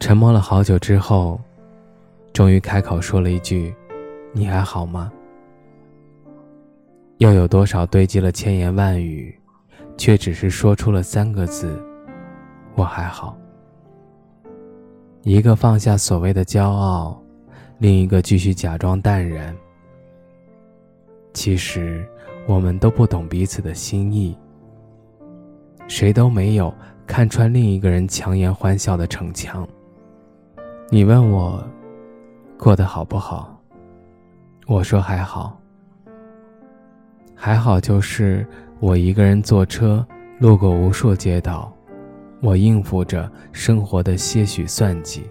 [0.00, 1.38] 沉默了好久之后，
[2.32, 3.72] 终于开口说了一句
[4.32, 5.12] ：“你还好吗？”
[7.18, 9.38] 又有多少堆积了千言万语，
[9.98, 11.80] 却只是说出了三个字
[12.74, 13.36] ：“我还好。”
[15.22, 17.22] 一个放下所谓的骄傲，
[17.76, 19.54] 另一个继续假装淡然。
[21.34, 22.08] 其实，
[22.46, 24.34] 我们都不懂彼此的心意，
[25.88, 26.72] 谁都没有
[27.06, 29.68] 看穿另一个人强颜欢笑的逞强。
[30.92, 31.64] 你问我
[32.58, 33.56] 过得好不好？
[34.66, 35.56] 我说还好。
[37.32, 38.44] 还好就是
[38.80, 40.04] 我一个人坐车
[40.40, 41.72] 路过无数街道，
[42.42, 45.30] 我应付着生活的些许算计，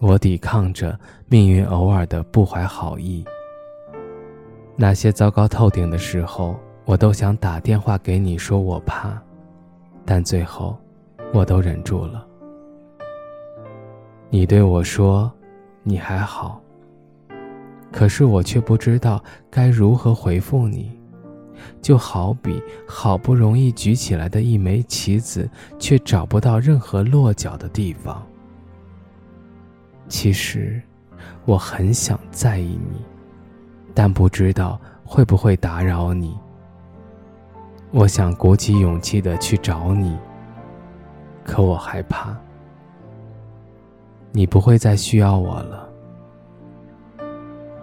[0.00, 0.98] 我抵抗着
[1.28, 3.24] 命运偶尔的不怀好意。
[4.74, 9.16] 那些糟糕透顶的时候，我都想打电话给你说我怕，
[10.04, 10.76] 但最后
[11.32, 12.26] 我都忍住了。
[14.30, 15.32] 你对我说
[15.82, 16.60] ：“你还好。”
[17.90, 20.92] 可是我却不知道该如何回复你，
[21.80, 25.48] 就好比好不容易举起来的一枚棋子，
[25.78, 28.22] 却找不到任何落脚的地方。
[30.06, 30.80] 其实，
[31.46, 33.02] 我很想在意你，
[33.94, 36.36] 但不知道会不会打扰你。
[37.90, 40.14] 我想鼓起勇气的去找你，
[41.42, 42.36] 可我害怕。
[44.30, 45.88] 你不会再需要我了，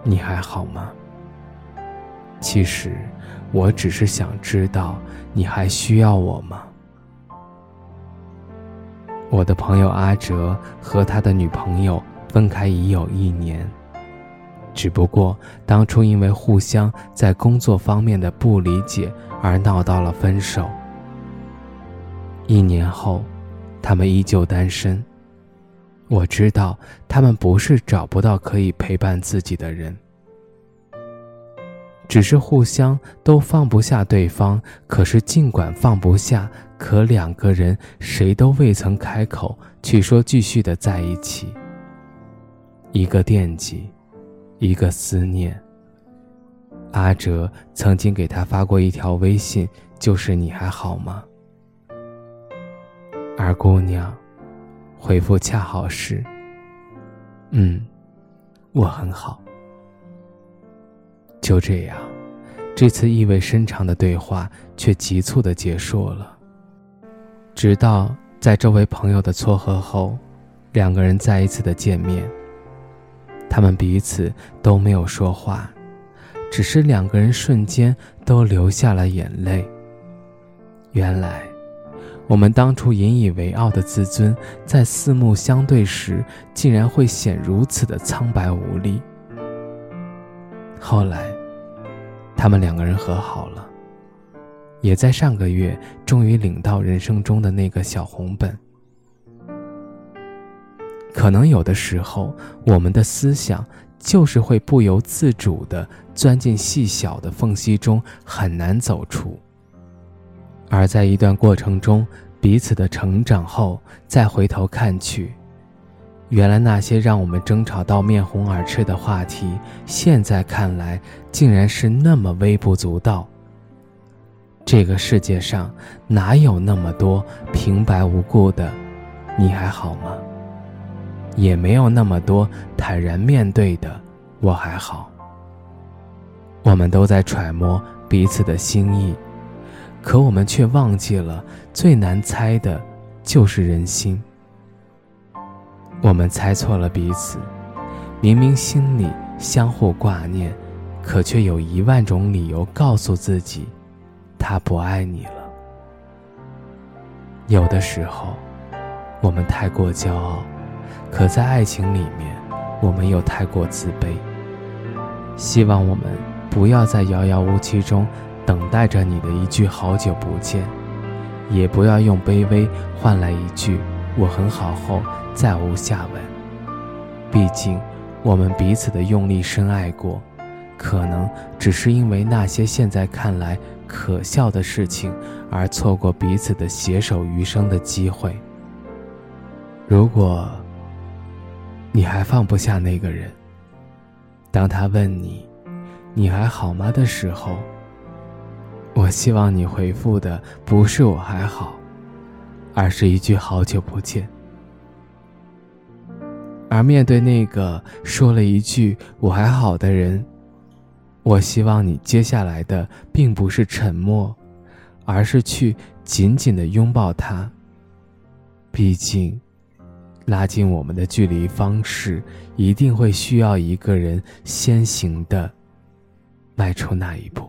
[0.02, 0.90] 你还好吗？
[2.40, 2.96] 其实，
[3.52, 4.96] 我只是想知道
[5.32, 6.62] 你还需要我吗？
[9.28, 13.68] 我的朋友阿哲和他的女朋友分开已有一年，
[14.72, 19.12] 只不过当初因为互相在工作方面的不理解
[19.42, 20.68] 而闹到了分手。
[22.46, 23.24] 一年后，
[23.82, 25.02] 他们依旧单身。
[26.08, 26.78] 我知道
[27.08, 29.96] 他们不是找不到可以陪伴自己的人，
[32.06, 34.62] 只是互相都放不下对方。
[34.86, 41.52] 可是尽管放不下，可两个人谁都未曾开口去说继续的在一起。
[42.92, 43.90] 一个惦记，
[44.58, 45.60] 一个思念。
[46.92, 49.68] 阿哲曾经给他发过一条微信，
[49.98, 51.24] 就是“你还好吗？”
[53.36, 54.16] 而姑娘。
[54.98, 56.24] 回复恰好是，
[57.50, 57.86] 嗯，
[58.72, 59.40] 我很好。
[61.40, 61.96] 就这样，
[62.74, 66.36] 这次意味深长的对话却急促的结束了。
[67.54, 70.18] 直到在周围朋友的撮合后，
[70.72, 72.28] 两个人再一次的见面，
[73.48, 75.70] 他们彼此都没有说话，
[76.50, 79.66] 只是两个人瞬间都流下了眼泪。
[80.92, 81.42] 原来。
[82.28, 89.00] 我们当初引以为傲的自尊，在四目相对时，竟然会显如此的苍白无力。
[90.80, 91.30] 后来，
[92.36, 93.66] 他们两个人和好了，
[94.80, 98.58] 也在上个月终于领到人生中的那个小红本。
[101.14, 102.34] 可能有的时候，
[102.66, 103.64] 我们的思想
[103.98, 109.38] 就是会不由自主地钻进细小的缝隙中，很难走出。
[110.68, 112.06] 而在一段过程中，
[112.40, 115.32] 彼此的成长后，再回头看去，
[116.28, 119.50] 原来那些让我们争吵到面红耳赤的话题，
[119.86, 121.00] 现在看来
[121.30, 123.26] 竟然是那么微不足道。
[124.64, 125.72] 这个世界上
[126.08, 128.68] 哪有那么多平白无故的
[129.38, 130.16] “你还好吗”，
[131.36, 133.88] 也没有那么多坦然面对的
[134.40, 135.08] “我还好”。
[136.64, 139.14] 我们都在揣摩彼此的心意。
[140.06, 141.44] 可我们却忘记了，
[141.74, 142.80] 最难猜的，
[143.24, 144.22] 就是人心。
[146.00, 147.40] 我们猜错了彼此，
[148.20, 150.54] 明明心里相互挂念，
[151.02, 153.66] 可却有一万种理由告诉自己，
[154.38, 155.32] 他不爱你了。
[157.48, 158.28] 有的时候，
[159.20, 160.38] 我们太过骄傲，
[161.10, 162.32] 可在爱情里面，
[162.80, 164.14] 我们又太过自卑。
[165.36, 166.04] 希望我们
[166.48, 168.06] 不要在遥遥无期中。
[168.46, 170.64] 等待着你的一句“好久不见”，
[171.50, 173.78] 也不要用卑微换来一句
[174.16, 175.02] 我很好后
[175.34, 176.22] 再无下文。
[177.30, 177.78] 毕竟，
[178.22, 180.22] 我们彼此的用力深爱过，
[180.78, 181.28] 可能
[181.58, 185.12] 只是因为那些现在看来可笑的事情，
[185.50, 188.34] 而错过彼此的携手余生的机会。
[189.88, 190.48] 如果
[191.92, 193.30] 你还放不下那个人，
[194.50, 195.46] 当他问你
[196.14, 197.56] “你还好吗”的时候，
[198.96, 201.76] 我希望你回复的不是“我还好”，
[202.72, 204.26] 而是一句“好久不见”。
[206.70, 210.24] 而面对那个说了一句“我还好”的人，
[211.22, 214.34] 我希望你接下来的并不是沉默，
[215.04, 217.48] 而是去紧紧的拥抱他。
[218.72, 219.38] 毕竟。
[220.24, 222.20] 拉近我们的距离方式，
[222.56, 225.48] 一定会需要一个人先行的
[226.56, 227.48] 迈出那一步。